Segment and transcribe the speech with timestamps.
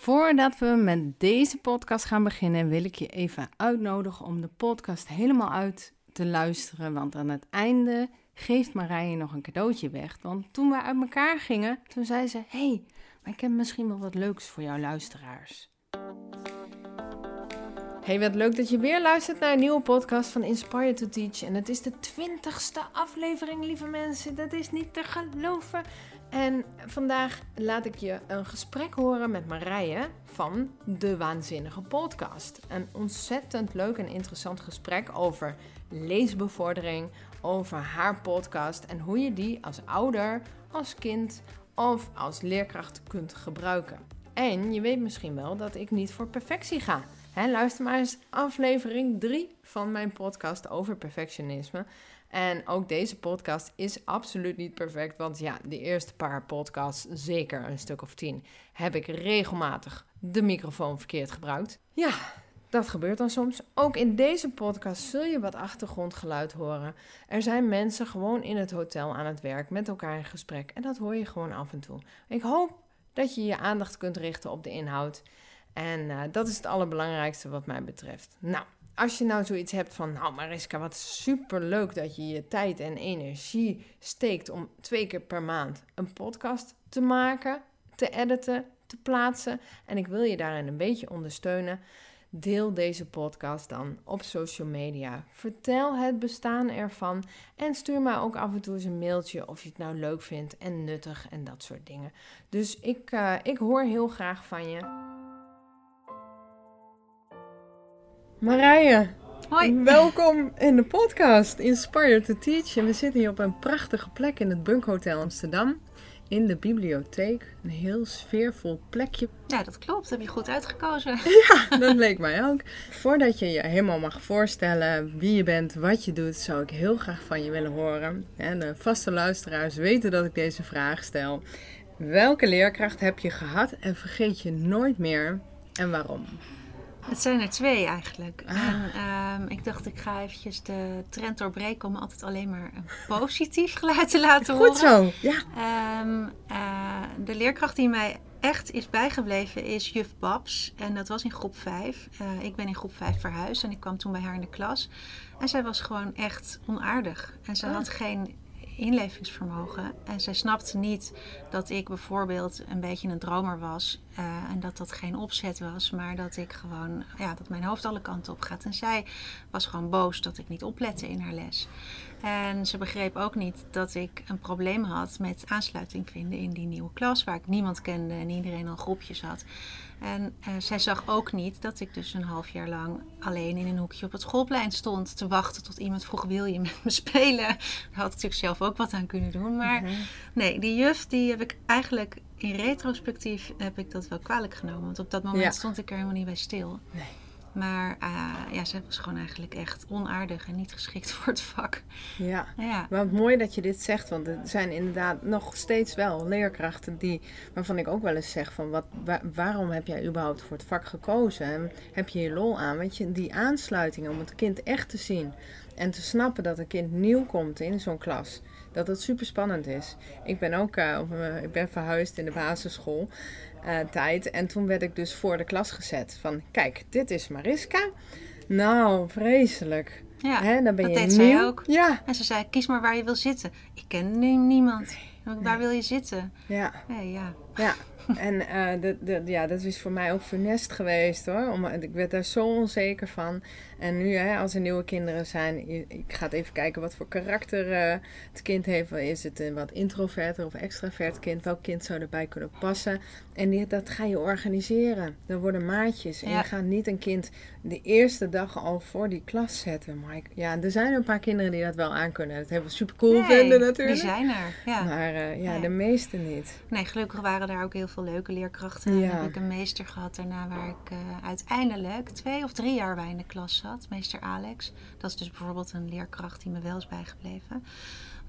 [0.00, 5.08] Voordat we met deze podcast gaan beginnen, wil ik je even uitnodigen om de podcast
[5.08, 6.92] helemaal uit te luisteren.
[6.92, 10.18] Want aan het einde geeft Marije nog een cadeautje weg.
[10.22, 12.82] Want toen we uit elkaar gingen, toen zei ze: hey,
[13.22, 15.70] maar ik heb misschien wel wat leuks voor jouw luisteraars.
[18.04, 21.42] Hey, wat leuk dat je weer luistert naar een nieuwe podcast van Inspire to Teach.
[21.42, 24.34] En het is de twintigste aflevering, lieve mensen.
[24.34, 25.82] Dat is niet te geloven.
[26.30, 32.60] En vandaag laat ik je een gesprek horen met Marije van De Waanzinnige Podcast.
[32.68, 35.56] Een ontzettend leuk en interessant gesprek over
[35.88, 41.42] leesbevordering, over haar podcast en hoe je die als ouder, als kind
[41.74, 43.98] of als leerkracht kunt gebruiken.
[44.32, 47.04] En je weet misschien wel dat ik niet voor perfectie ga.
[47.34, 51.84] luister maar eens aflevering 3 van mijn podcast over perfectionisme.
[52.30, 55.16] En ook deze podcast is absoluut niet perfect.
[55.16, 60.42] Want ja, de eerste paar podcasts, zeker een stuk of tien, heb ik regelmatig de
[60.42, 61.78] microfoon verkeerd gebruikt.
[61.92, 62.10] Ja,
[62.68, 63.60] dat gebeurt dan soms.
[63.74, 66.94] Ook in deze podcast zul je wat achtergrondgeluid horen.
[67.28, 70.70] Er zijn mensen gewoon in het hotel aan het werk met elkaar in gesprek.
[70.74, 71.98] En dat hoor je gewoon af en toe.
[72.28, 72.78] Ik hoop
[73.12, 75.22] dat je je aandacht kunt richten op de inhoud.
[75.72, 78.36] En uh, dat is het allerbelangrijkste wat mij betreft.
[78.38, 78.64] Nou,
[79.00, 82.80] als je nou zoiets hebt van, nou Mariska, wat super leuk dat je je tijd
[82.80, 87.62] en energie steekt om twee keer per maand een podcast te maken,
[87.94, 89.60] te editen, te plaatsen.
[89.86, 91.80] En ik wil je daarin een beetje ondersteunen.
[92.30, 95.24] Deel deze podcast dan op social media.
[95.30, 97.24] Vertel het bestaan ervan
[97.56, 100.22] en stuur mij ook af en toe eens een mailtje of je het nou leuk
[100.22, 102.12] vindt en nuttig en dat soort dingen.
[102.48, 105.08] Dus ik, uh, ik hoor heel graag van je.
[108.40, 109.08] Marije,
[109.48, 109.84] Hoi.
[109.84, 112.76] welkom in de podcast Inspire to Teach.
[112.76, 115.80] En we zitten hier op een prachtige plek in het Bunk Hotel Amsterdam.
[116.28, 117.54] In de bibliotheek.
[117.64, 119.28] Een heel sfeervol plekje.
[119.46, 120.02] Ja, dat klopt.
[120.02, 121.18] Dat heb je goed uitgekozen.
[121.48, 122.60] Ja, dat leek mij ook.
[122.90, 126.96] Voordat je je helemaal mag voorstellen wie je bent, wat je doet, zou ik heel
[126.96, 128.26] graag van je willen horen.
[128.36, 131.42] En de vaste luisteraars weten dat ik deze vraag stel.
[131.96, 135.40] Welke leerkracht heb je gehad en vergeet je nooit meer
[135.72, 136.24] en waarom?
[137.00, 138.42] Het zijn er twee eigenlijk.
[138.46, 138.56] Ah.
[138.56, 142.84] En ehm, ik dacht, ik ga eventjes de trend doorbreken om altijd alleen maar een
[143.18, 144.70] positief geluid te laten horen.
[144.70, 145.42] Goed zo, ja.
[146.00, 146.32] Um,
[147.24, 150.72] de leerkracht die mij echt is bijgebleven is juf Babs.
[150.76, 152.08] En dat was in groep 5.
[152.12, 154.40] Uh, eh, ik ben in groep 5 verhuisd en ik kwam toen bij haar in
[154.40, 154.88] de klas.
[155.38, 157.38] En zij was gewoon echt onaardig.
[157.42, 157.74] En ze ah.
[157.74, 158.34] had geen
[158.76, 159.92] inlevingsvermogen.
[160.04, 161.12] En zij snapte niet
[161.50, 164.02] dat ik bijvoorbeeld een beetje een dromer was.
[164.20, 167.84] Uh, en dat dat geen opzet was, maar dat ik gewoon, ja, dat mijn hoofd
[167.84, 168.64] alle kanten op gaat.
[168.64, 169.04] En zij
[169.50, 171.68] was gewoon boos dat ik niet oplette in haar les.
[172.20, 176.66] En ze begreep ook niet dat ik een probleem had met aansluiting vinden in die
[176.66, 179.44] nieuwe klas, waar ik niemand kende en iedereen al groepjes had.
[180.00, 183.66] En uh, zij zag ook niet dat ik dus een half jaar lang alleen in
[183.66, 186.90] een hoekje op het schoolplein stond te wachten tot iemand vroeg: wil je met me
[186.90, 187.36] spelen?
[187.36, 187.58] Daar
[187.92, 189.56] had ik natuurlijk zelf ook wat aan kunnen doen.
[189.56, 189.92] Maar mhm.
[190.32, 194.84] nee, die juf die heb ik eigenlijk in retrospectief heb ik dat wel kwalijk genomen.
[194.84, 196.78] Want op dat moment stond ik er helemaal niet bij stil.
[196.90, 197.02] Nee.
[197.52, 201.82] Maar uh, ja, ze was gewoon eigenlijk echt onaardig en niet geschikt voor het vak.
[202.18, 202.46] Ja.
[202.56, 204.08] ja, wat mooi dat je dit zegt.
[204.08, 207.20] Want er zijn inderdaad nog steeds wel leerkrachten die,
[207.54, 208.84] waarvan ik ook wel eens zeg van wat,
[209.34, 211.46] waarom heb jij überhaupt voor het vak gekozen?
[211.46, 212.78] En heb je je lol aan?
[212.78, 215.32] Weet je, die aansluiting om het kind echt te zien.
[215.74, 218.40] En te snappen dat een kind nieuw komt in zo'n klas.
[218.72, 219.96] Dat het super spannend is.
[220.24, 220.98] Ik ben ook uh,
[221.42, 223.08] ik ben verhuisd in de basisschool.
[223.66, 224.30] Uh, tijd.
[224.30, 226.18] En toen werd ik dus voor de klas gezet.
[226.20, 227.88] Van kijk, dit is Mariska.
[228.46, 230.02] Nou, vreselijk.
[230.18, 231.30] Ja, Hè, dan ben dat je deed nieuw.
[231.30, 231.62] zij ook.
[231.66, 232.02] Ja.
[232.06, 233.52] En ze zei, kies maar waar je wil zitten.
[233.74, 234.96] Ik ken niemand.
[235.42, 236.32] Waar wil je zitten?
[236.46, 236.72] Ja.
[236.88, 237.32] Nee, ja.
[237.54, 237.74] Ja,
[238.28, 241.50] en uh, de, de, ja, dat is voor mij ook funest geweest hoor.
[241.52, 243.42] Om, ik werd daar zo onzeker van.
[243.78, 247.66] En nu, hè, als er nieuwe kinderen zijn, ik ga even kijken wat voor karakter
[247.70, 247.94] uh,
[248.32, 248.92] het kind heeft.
[248.92, 251.44] Is het een wat introverter of extravert kind?
[251.44, 253.00] Welk kind zou erbij kunnen passen?
[253.32, 255.16] En die, dat ga je organiseren.
[255.26, 256.22] Er worden maatjes.
[256.22, 257.30] En je gaat niet een kind
[257.60, 260.00] de eerste dag al voor die klas zetten.
[260.00, 262.38] Maar ja, er zijn een paar kinderen die dat wel aankunnen.
[262.38, 264.00] Dat hebben we super cool vinden natuurlijk.
[264.00, 264.54] die zijn er.
[264.66, 264.82] Ja.
[264.82, 266.52] Maar uh, ja, de meeste niet.
[266.68, 268.98] Nee, gelukkig waren daar ook heel veel leuke leerkrachten.
[268.98, 269.10] Ja.
[269.10, 273.10] heb ik een meester gehad daarna waar ik uh, uiteindelijk twee of drie jaar bij
[273.10, 273.86] in de klas zat.
[273.90, 274.72] Meester Alex.
[274.98, 277.64] Dat is dus bijvoorbeeld een leerkracht die me wel is bijgebleven.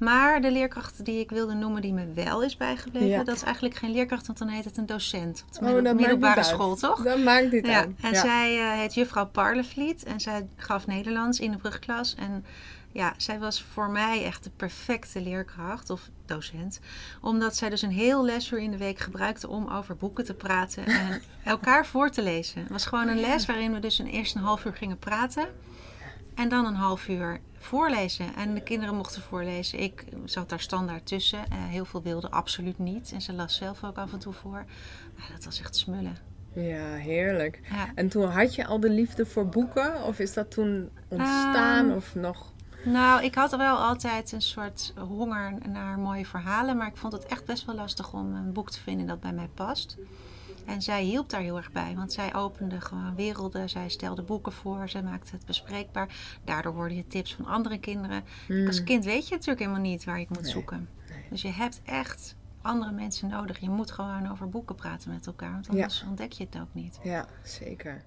[0.01, 3.75] Maar de leerkracht die ik wilde noemen, die me wel is bijgebleven, dat is eigenlijk
[3.75, 5.45] geen leerkracht, want dan heet het een docent.
[5.47, 7.03] Op de oh, middelbare school, toch?
[7.03, 7.85] Dat maakt niet ja.
[8.01, 12.15] En zij uh, heet juffrouw Parlevliet en zij gaf Nederlands in de brugklas.
[12.15, 12.45] En
[12.91, 16.79] ja, zij was voor mij echt de perfecte leerkracht of docent.
[17.21, 20.85] Omdat zij dus een heel lesuur in de week gebruikte om over boeken te praten
[20.85, 22.61] en elkaar voor te lezen.
[22.61, 25.47] Het was gewoon een les waarin we dus een eerst een half uur gingen praten.
[26.35, 28.35] En dan een half uur voorlezen.
[28.35, 29.79] En de kinderen mochten voorlezen.
[29.79, 31.39] Ik zat daar standaard tussen.
[31.39, 33.11] Uh, heel veel wilden absoluut niet.
[33.13, 34.65] En ze las zelf ook af en toe voor.
[35.17, 36.17] Maar dat was echt smullen.
[36.53, 37.59] Ja, heerlijk.
[37.95, 40.03] En toen had je al de liefde voor boeken?
[40.03, 42.53] Of is dat toen ontstaan um, of nog?
[42.85, 46.77] Nou, ik had wel altijd een soort honger naar mooie verhalen.
[46.77, 49.33] Maar ik vond het echt best wel lastig om een boek te vinden dat bij
[49.33, 49.97] mij past.
[50.65, 53.69] En zij hielp daar heel erg bij, want zij opende gewoon werelden.
[53.69, 56.15] Zij stelde boeken voor, zij maakte het bespreekbaar.
[56.43, 58.23] Daardoor hoorde je tips van andere kinderen.
[58.67, 58.85] Als hmm.
[58.85, 60.89] kind weet je natuurlijk helemaal niet waar je moet zoeken.
[61.29, 63.59] Dus je hebt echt andere mensen nodig.
[63.59, 66.99] Je moet gewoon over boeken praten met elkaar, want anders ontdek je het ook niet.
[67.03, 68.03] Ja, zeker.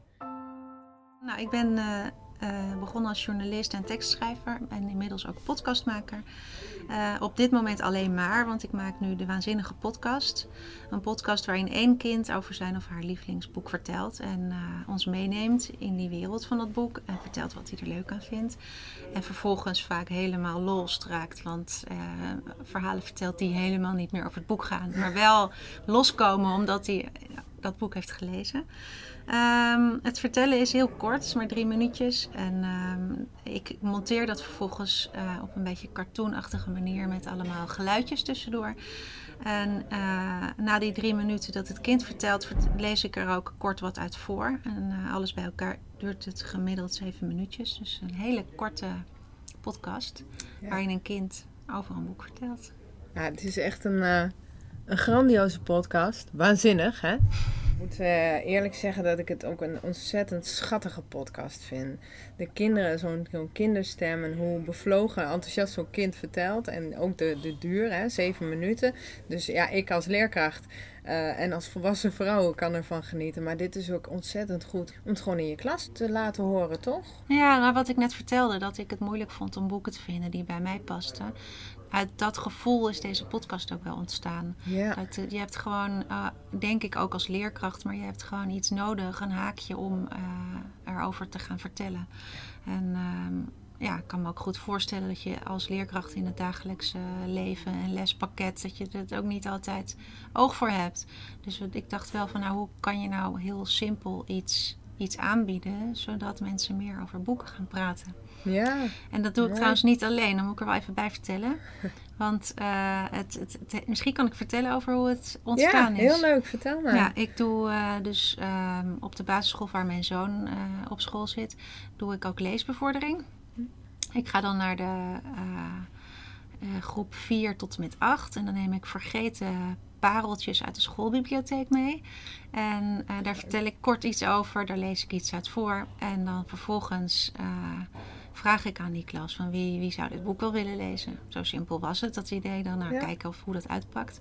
[1.20, 2.06] Nou, ik ben uh,
[2.44, 6.22] uh, begonnen als journalist en tekstschrijver en inmiddels ook podcastmaker.
[6.90, 10.48] Uh, op dit moment alleen maar, want ik maak nu de Waanzinnige Podcast.
[10.90, 14.20] Een podcast waarin één kind over zijn of haar lievelingsboek vertelt.
[14.20, 17.00] En uh, ons meeneemt in die wereld van dat boek.
[17.04, 18.56] En vertelt wat hij er leuk aan vindt.
[19.14, 21.42] En vervolgens vaak helemaal los raakt.
[21.42, 21.84] Want
[22.62, 24.92] verhalen vertelt die helemaal niet meer over het boek gaan.
[24.96, 25.50] Maar wel
[25.86, 27.10] loskomen omdat hij
[27.64, 28.64] dat boek heeft gelezen.
[29.28, 32.28] Um, het vertellen is heel kort, maar drie minuutjes.
[32.32, 38.22] En um, ik monteer dat vervolgens uh, op een beetje cartoonachtige manier met allemaal geluidjes
[38.22, 38.74] tussendoor.
[39.42, 43.80] En uh, na die drie minuten dat het kind vertelt, lees ik er ook kort
[43.80, 44.60] wat uit voor.
[44.64, 47.78] En uh, alles bij elkaar duurt het gemiddeld zeven minuutjes.
[47.78, 48.86] Dus een hele korte
[49.60, 50.24] podcast
[50.60, 50.68] ja.
[50.68, 52.72] waarin een kind over een boek vertelt.
[53.14, 54.32] Ja, het is echt een,
[54.84, 56.28] een grandioze podcast.
[56.32, 57.14] Waanzinnig, hè?
[57.14, 62.00] Ik moet uh, eerlijk zeggen dat ik het ook een ontzettend schattige podcast vind.
[62.36, 66.68] De kinderen, zo'n zo kinderstem en hoe bevlogen en enthousiast zo'n kind vertelt.
[66.68, 68.94] En ook de, de duur, hè, zeven minuten.
[69.26, 70.66] Dus ja, ik als leerkracht
[71.04, 73.42] uh, en als volwassen vrouw kan ervan genieten.
[73.42, 76.80] Maar dit is ook ontzettend goed om het gewoon in je klas te laten horen,
[76.80, 77.06] toch?
[77.28, 80.30] Ja, nou wat ik net vertelde, dat ik het moeilijk vond om boeken te vinden
[80.30, 81.34] die bij mij pasten
[81.90, 84.56] uit dat gevoel is deze podcast ook wel ontstaan.
[84.94, 86.26] Dat, je hebt gewoon, uh,
[86.58, 90.94] denk ik ook als leerkracht, maar je hebt gewoon iets nodig, een haakje om uh,
[90.94, 92.08] erover te gaan vertellen.
[92.64, 96.36] En uh, ja, ik kan me ook goed voorstellen dat je als leerkracht in het
[96.36, 99.96] dagelijkse leven en lespakket, dat je er ook niet altijd
[100.32, 101.06] oog voor hebt.
[101.40, 105.96] Dus ik dacht wel van, nou, hoe kan je nou heel simpel iets, iets aanbieden,
[105.96, 108.14] zodat mensen meer over boeken gaan praten.
[108.44, 108.76] Ja.
[109.10, 111.56] En dat doe ik trouwens niet alleen, dan moet ik er wel even bij vertellen.
[112.16, 113.38] Want uh, het,
[113.68, 116.06] het, misschien kan ik vertellen over hoe het ontstaan ja, is.
[116.06, 116.46] Ja, heel leuk.
[116.46, 116.94] Vertel maar.
[116.94, 120.52] Ja, ik doe uh, dus um, op de basisschool waar mijn zoon uh,
[120.88, 121.56] op school zit,
[121.96, 123.24] doe ik ook leesbevordering.
[124.12, 125.16] Ik ga dan naar de
[126.80, 131.70] groep 4 tot en met 8 en dan neem ik vergeten pareltjes uit de schoolbibliotheek
[131.70, 132.02] mee.
[132.50, 135.86] En daar vertel ik kort iets over, daar lees ik iets uit voor.
[135.98, 137.32] En dan vervolgens
[138.36, 141.18] vraag ik aan die klas van wie, wie zou dit boek wel willen lezen.
[141.28, 144.20] Zo simpel was het, dat idee dan naar kijken of hoe dat uitpakt.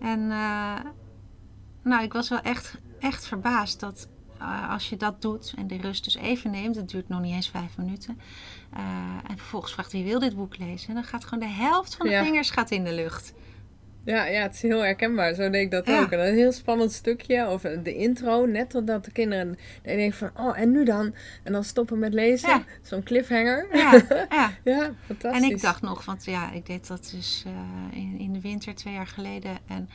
[0.00, 0.80] En uh,
[1.82, 4.08] nou, ik was wel echt, echt verbaasd dat
[4.40, 7.34] uh, als je dat doet en de rust dus even neemt, het duurt nog niet
[7.34, 8.20] eens vijf minuten.
[8.76, 8.80] Uh,
[9.28, 10.88] en vervolgens vraagt wie wil dit boek lezen.
[10.88, 12.24] En dan gaat gewoon de helft van de ja.
[12.24, 13.34] vingers gaat in de lucht.
[14.04, 15.34] Ja, ja, het is heel herkenbaar.
[15.34, 16.00] Zo deed ik dat ja.
[16.00, 16.10] ook.
[16.10, 17.48] En een heel spannend stukje.
[17.48, 20.30] Of de intro, net totdat de kinderen denken van...
[20.46, 21.14] Oh, en nu dan?
[21.42, 22.48] En dan stoppen met lezen.
[22.48, 22.64] Ja.
[22.82, 23.66] Zo'n cliffhanger.
[23.72, 23.92] Ja,
[24.30, 24.52] ja.
[24.64, 25.42] ja, fantastisch.
[25.42, 28.74] En ik dacht nog, want ja, ik deed dat dus uh, in, in de winter
[28.74, 29.58] twee jaar geleden.
[29.66, 29.88] En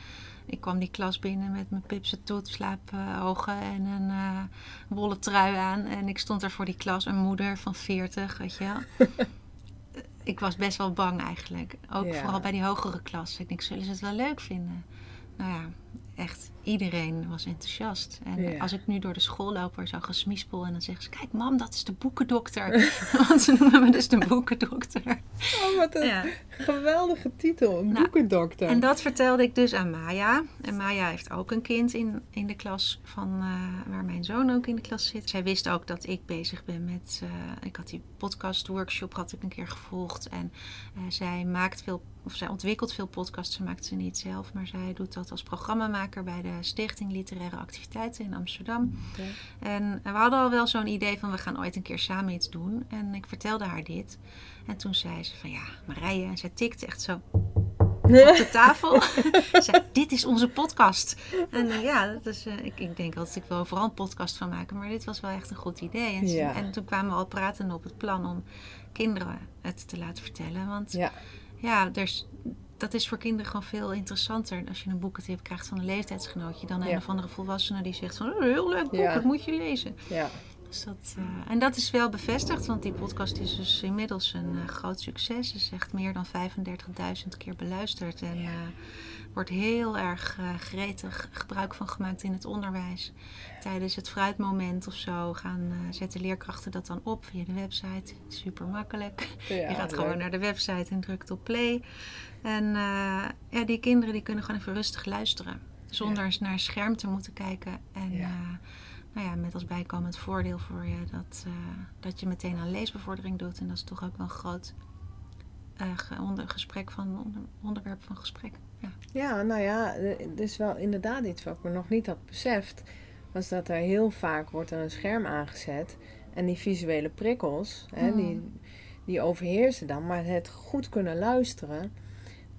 [0.46, 4.42] ik kwam die klas binnen met mijn pipse toet, slaapogen uh, en een uh,
[4.88, 5.86] wollen trui aan.
[5.86, 9.06] En ik stond daar voor die klas, een moeder van 40, weet je wel.
[10.22, 11.74] ik was best wel bang eigenlijk.
[11.92, 12.20] Ook ja.
[12.20, 13.38] vooral bij die hogere klas.
[13.38, 14.84] Ik denk, zullen ze het wel leuk vinden?
[15.36, 15.68] Nou ja,
[16.14, 18.20] echt iedereen was enthousiast.
[18.24, 18.58] En ja.
[18.58, 21.32] als ik nu door de school loop, er zo gesmispel en dan zeggen ze: Kijk,
[21.32, 22.92] mam, dat is de boekendokter.
[23.28, 25.20] Want ze noemen me dus de boekendokter.
[25.62, 26.24] Oh, wat een ja.
[26.48, 28.68] geweldige titel, een nou, boekendokter.
[28.68, 30.42] En dat vertelde ik dus aan Maya.
[30.60, 34.50] En Maya heeft ook een kind in, in de klas van uh, waar mijn zoon
[34.50, 35.30] ook in de klas zit.
[35.30, 37.20] Zij wist ook dat ik bezig ben met.
[37.24, 37.30] Uh,
[37.66, 40.28] ik had die podcast workshop had ik een keer gevolgd.
[40.28, 40.52] En
[40.96, 44.66] uh, zij maakt veel of zij ontwikkelt veel podcasts, ze maakt ze niet zelf, maar
[44.66, 48.98] zij doet dat als programmamaker bij de Stichting Literaire Activiteiten in Amsterdam.
[49.12, 49.30] Okay.
[49.74, 52.50] En we hadden al wel zo'n idee van we gaan ooit een keer samen iets
[52.50, 52.84] doen.
[52.88, 54.18] En ik vertelde haar dit.
[54.66, 57.20] En toen zei ze van ja, Marije, en zij tikte echt zo
[58.02, 59.02] de tafel.
[59.62, 61.16] zei, dit is onze podcast.
[61.50, 64.36] En uh, ja, dat is, uh, ik, ik denk altijd, ik wil overal een podcast
[64.36, 64.78] van maken.
[64.78, 66.14] Maar dit was wel echt een goed idee.
[66.16, 66.54] En, Ja.
[66.54, 68.42] en toen kwamen we al praten op het plan om
[68.92, 70.66] kinderen het te laten vertellen.
[70.68, 71.12] Want Ja,
[71.56, 72.26] ja, dus
[72.80, 76.66] dat is voor kinderen gewoon veel interessanter als je een boekentip krijgt van een leeftijdsgenootje
[76.66, 76.96] dan een Ja.
[76.96, 79.96] of andere volwassene die zegt van oh, heel leuk boek, dat moet je lezen.
[80.08, 80.28] ja.
[80.70, 84.58] Dus dat, eh, en dat is wel bevestigd, want die podcast is dus inmiddels een
[84.62, 85.54] eh, groot succes.
[85.54, 88.50] is echt meer dan 35.000 keer beluisterd en eh,
[89.34, 93.12] wordt heel erg gretig gebruik van gemaakt in het onderwijs.
[93.60, 98.14] Tijdens het fruitmoment of zo gaan zetten leerkrachten dat dan op via de website.
[98.28, 99.28] Super makkelijk.
[99.48, 100.00] ja Je gaat leuk.
[100.00, 101.82] gewoon naar de website en drukt op play.
[102.42, 102.64] En
[103.48, 105.60] ja, die kinderen die kunnen gewoon even rustig luisteren.
[105.86, 107.80] Zonder eens naar een scherm te moeten kijken.
[107.92, 108.58] En Ja.
[109.12, 111.52] Nou ja, met als bijkomend voordeel voor je dat, eh,
[112.00, 113.58] dat je meteen aan leesbevordering doet.
[113.58, 114.74] En dat is toch ook wel een groot
[115.76, 118.52] eh, onder, gesprek van, onder- onderwerp van gesprek.
[118.78, 118.88] Ja.
[119.12, 122.82] Ja, nou ja, het is wel inderdaad iets wat ik me nog niet had beseft.
[123.32, 125.96] Was dat er heel vaak wordt er een scherm aangezet.
[126.34, 128.16] En die visuele prikkels, hè, Hmm.
[128.16, 128.42] die,
[129.04, 130.06] die overheersen dan.
[130.06, 131.92] Maar het goed kunnen luisteren,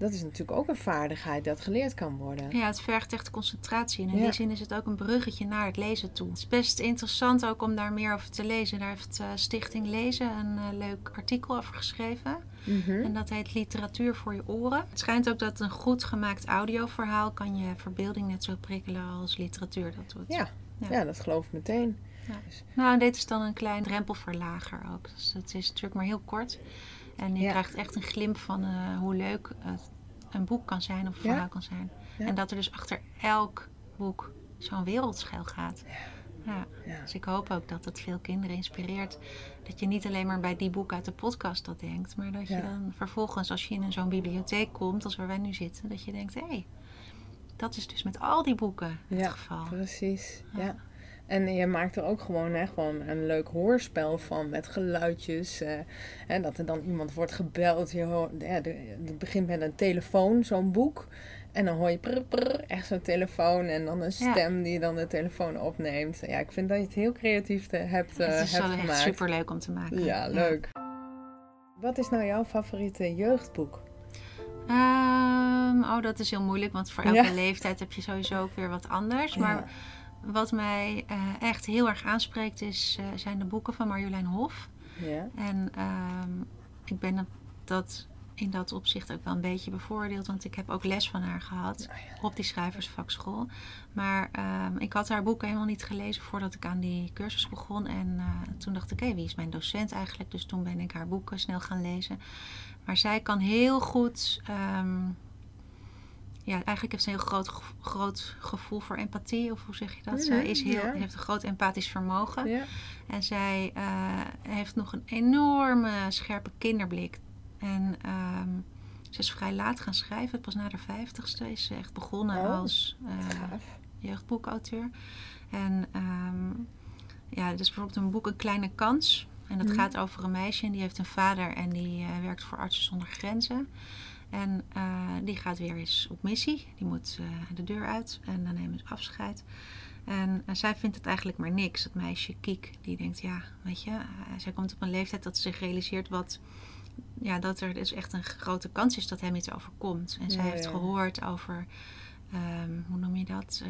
[0.01, 2.49] dat is natuurlijk ook een vaardigheid dat geleerd kan worden.
[2.57, 4.03] ja, het vergt echt concentratie.
[4.05, 4.23] En in Ja.
[4.23, 6.29] die zin is het ook een bruggetje naar het lezen toe.
[6.29, 8.79] Het is best interessant ook om daar meer over te lezen.
[8.79, 12.37] Daar heeft eh, Stichting Lezen een eh, leuk artikel over geschreven.
[12.63, 12.91] Mhm.
[12.91, 14.85] En dat heet literatuur voor je oren.
[14.89, 19.37] Het schijnt ook dat een goed gemaakt audioverhaal kan je verbeelding net zo prikkelen als
[19.37, 20.25] literatuur dat doet.
[20.27, 20.49] Ja.
[20.77, 20.87] Ja.
[20.89, 21.97] Ja, dat geloof ik meteen.
[22.73, 25.09] Nou, en dit is dan een klein drempelverlager ook.
[25.15, 26.59] Dus het is natuurlijk maar heel kort.
[27.21, 27.49] En je Ja.
[27.49, 29.91] krijgt echt een glimp van eh, hoe leuk het
[30.31, 31.91] een boek kan zijn of een verhaal kan zijn.
[32.17, 35.83] En dat er dus achter elk boek zo'n wereldschuil gaat.
[36.45, 36.65] Ja.
[36.85, 36.99] Ja.
[37.01, 39.17] Dus ik hoop ook dat het veel kinderen inspireert.
[39.63, 42.15] Dat je niet alleen maar bij die boek uit de podcast dat denkt.
[42.15, 42.61] Maar dat je Ja.
[42.61, 46.11] dan vervolgens, als je in zo'n bibliotheek komt, als waar wij nu zitten, dat je
[46.11, 46.65] denkt, hé, hey,
[47.55, 49.63] dat is dus met al die boeken het Ja, geval.
[49.65, 50.75] Precies, Ja.
[51.27, 51.35] Ja.
[51.35, 55.61] En je maakt er ook gewoon, hè, gewoon een leuk hoorspel van met geluidjes.
[55.61, 55.73] eh,
[56.27, 57.91] en dat er dan iemand wordt gebeld.
[57.91, 61.07] Je hoort, ja, de- het begint met een telefoon, zo'n boek.
[61.51, 63.65] En dan hoor je prr, prr, echt zo'n telefoon.
[63.65, 64.31] En dan een Ja.
[64.31, 66.21] stem die dan de telefoon opneemt.
[66.27, 68.71] Ja, ik vind dat je het heel creatief te- hebt, eh, het is hebt wel
[68.71, 68.99] echt gemaakt.
[68.99, 70.03] super leuk om te maken.
[70.03, 70.69] Ja, leuk.
[71.81, 73.81] Wat is nou jouw favoriete jeugdboek?
[74.67, 77.33] Ehm, oh, dat is heel moeilijk, want voor elke Ja.
[77.33, 79.37] leeftijd heb je sowieso ook weer wat anders.
[79.37, 79.63] Maar Ja.
[80.23, 84.69] Wat mij eh, echt heel erg aanspreekt is, eh, zijn de boeken van Marjolein Hof.
[84.99, 85.27] Ja.
[85.35, 86.31] En ehm,
[86.85, 87.27] ik ben
[87.63, 91.21] dat, in dat opzicht ook wel een beetje bevoordeeld, want ik heb ook les van
[91.21, 92.21] haar gehad Oh ja.
[92.21, 93.47] op die schrijversvakschool.
[93.93, 97.87] Maar ehm, ik had haar boeken helemaal niet gelezen voordat ik aan die cursus begon.
[97.87, 100.31] En eh, toen dacht ik, hé, wie is mijn docent eigenlijk?
[100.31, 102.19] Dus toen ben ik haar boeken snel gaan lezen.
[102.85, 104.41] Maar zij kan heel goed.
[104.45, 104.99] ehm,
[106.51, 110.03] ja, eigenlijk heeft ze een heel groot, groot gevoel voor empathie, of hoe zeg je
[110.03, 110.23] dat?
[110.23, 110.91] Zij is heel, ja.
[110.91, 112.47] heeft een groot empathisch vermogen.
[112.49, 112.63] Ja.
[113.07, 113.83] En zij eh,
[114.41, 117.19] heeft nog een enorme scherpe kinderblik.
[117.57, 118.49] En ehm,
[119.09, 120.41] ze is vrij laat gaan schrijven.
[120.41, 123.63] Pas na de vijftigste is ze echt begonnen Oh, als Gaaf.
[123.99, 124.89] jeugdboekauteur.
[125.49, 126.49] En ehm,
[127.29, 129.27] ja, dus bijvoorbeeld een boek Een Kleine Kans.
[129.47, 129.75] En dat Mhm.
[129.75, 132.83] gaat over een meisje en die heeft een vader en die eh, werkt voor Artsen
[132.83, 133.67] zonder Grenzen.
[134.31, 136.67] En eh, die gaat weer eens op missie.
[136.77, 139.43] Die moet eh, de deur uit en dan nemen ze afscheid.
[140.05, 141.83] En eh, zij vindt het eigenlijk maar niks.
[141.83, 143.99] Dat meisje Kiek, die denkt, ja, weet je,
[144.37, 146.39] zij komt op een leeftijd dat ze zich realiseert wat,
[147.21, 150.17] ja, dat er dus echt een grote kans is dat hem iets overkomt.
[150.21, 150.69] En zij heeft ja.
[150.69, 151.65] gehoord over,
[152.31, 153.63] ehm, hoe noem je dat,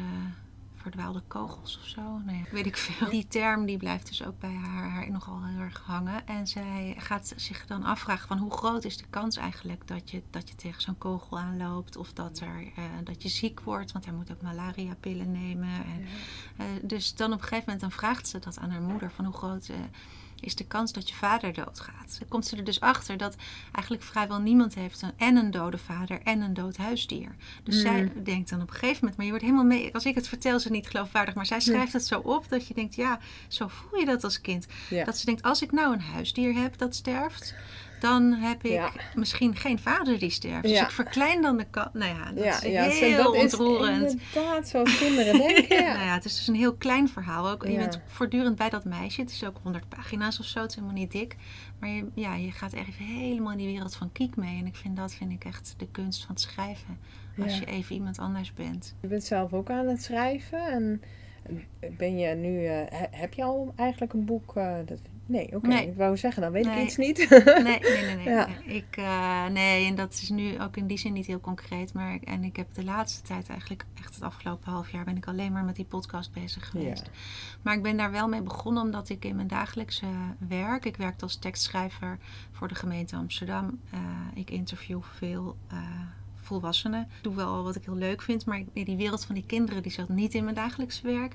[0.82, 2.00] verdwaalde kogels of zo.
[2.00, 3.10] Nou ja, weet ik veel.
[3.10, 6.26] Die term die blijft dus ook bij haar, haar nogal heel erg hangen.
[6.26, 10.22] En zij gaat zich dan afvragen van hoe groot is de kans eigenlijk dat je,
[10.30, 11.96] dat je tegen zo'n kogel aanloopt.
[11.96, 15.84] Of dat, er, eh, dat je ziek wordt, want hij moet ook malaria-pillen nemen.
[15.84, 16.04] En,
[16.56, 19.24] eh, dus dan op een gegeven moment dan vraagt ze dat aan haar moeder van
[19.24, 19.68] hoe groot...
[19.68, 19.76] eh,
[20.42, 22.16] is de kans dat je vader doodgaat.
[22.18, 23.36] Dan komt ze er dus achter dat
[23.72, 27.34] eigenlijk vrijwel niemand heeft een, en een dode vader en een dood huisdier.
[27.62, 27.80] Dus Mm.
[27.80, 29.94] zij denkt dan op een gegeven moment, maar je wordt helemaal mee.
[29.94, 32.74] Als ik het vertel, het niet geloofwaardig, maar zij schrijft het zo op dat je
[32.74, 33.18] denkt, ja,
[33.48, 34.66] zo voel je dat als kind.
[34.90, 35.04] Ja.
[35.04, 37.54] Dat ze denkt, als ik nou een huisdier heb dat sterft,
[38.02, 38.92] dan heb ik Ja.
[39.14, 40.62] misschien geen vader die sterft.
[40.62, 41.88] Dus ik verklein dan de kans.
[41.92, 45.84] Nou ja, dat ja, is heel dat is inderdaad zoals kinderen denken.
[45.92, 47.50] Nou ja, het is dus een heel klein verhaal.
[47.50, 49.20] Ook, Je bent voortdurend bij dat meisje.
[49.20, 50.60] Het is ook 100 pagina's of zo.
[50.60, 51.36] Het is helemaal niet dik.
[51.78, 54.58] Maar je, ja, je gaat echt even helemaal in die wereld van Kiek mee.
[54.58, 56.98] En ik vind dat vind ik echt de kunst van het schrijven.
[57.42, 58.94] Als je even iemand anders bent.
[59.00, 60.66] Je bent zelf ook aan het schrijven.
[60.66, 61.02] En
[61.96, 64.56] Ben je nu, eh, he- heb je al eigenlijk een boek?
[64.56, 64.98] eh, dat,
[65.32, 65.66] nee, oké.
[65.66, 65.86] Nee.
[65.88, 66.78] Ik wou zeggen, dan weet Nee.
[66.80, 67.26] ik iets niet.
[67.30, 68.16] Nee, nee, nee.
[68.16, 68.46] nee, Ja.
[68.64, 68.76] nee.
[68.76, 71.92] Ik, eh, nee, en dat is nu ook in die zin niet heel concreet.
[71.92, 75.16] Maar ik- en ik heb de laatste tijd eigenlijk, echt het afgelopen half jaar, ben
[75.16, 77.10] ik alleen maar met die podcast bezig geweest.
[77.62, 80.06] Maar ik ben daar wel mee begonnen omdat ik in mijn dagelijkse
[80.48, 82.18] werk, ik werk als tekstschrijver
[82.52, 83.80] voor de gemeente Amsterdam.
[83.90, 83.98] Eh,
[84.34, 85.78] ik interview veel eh,
[86.40, 87.00] volwassenen.
[87.02, 89.92] Ik doe wel wat ik heel leuk vind, maar die wereld van die kinderen die
[89.92, 91.34] zat niet in mijn dagelijkse werk.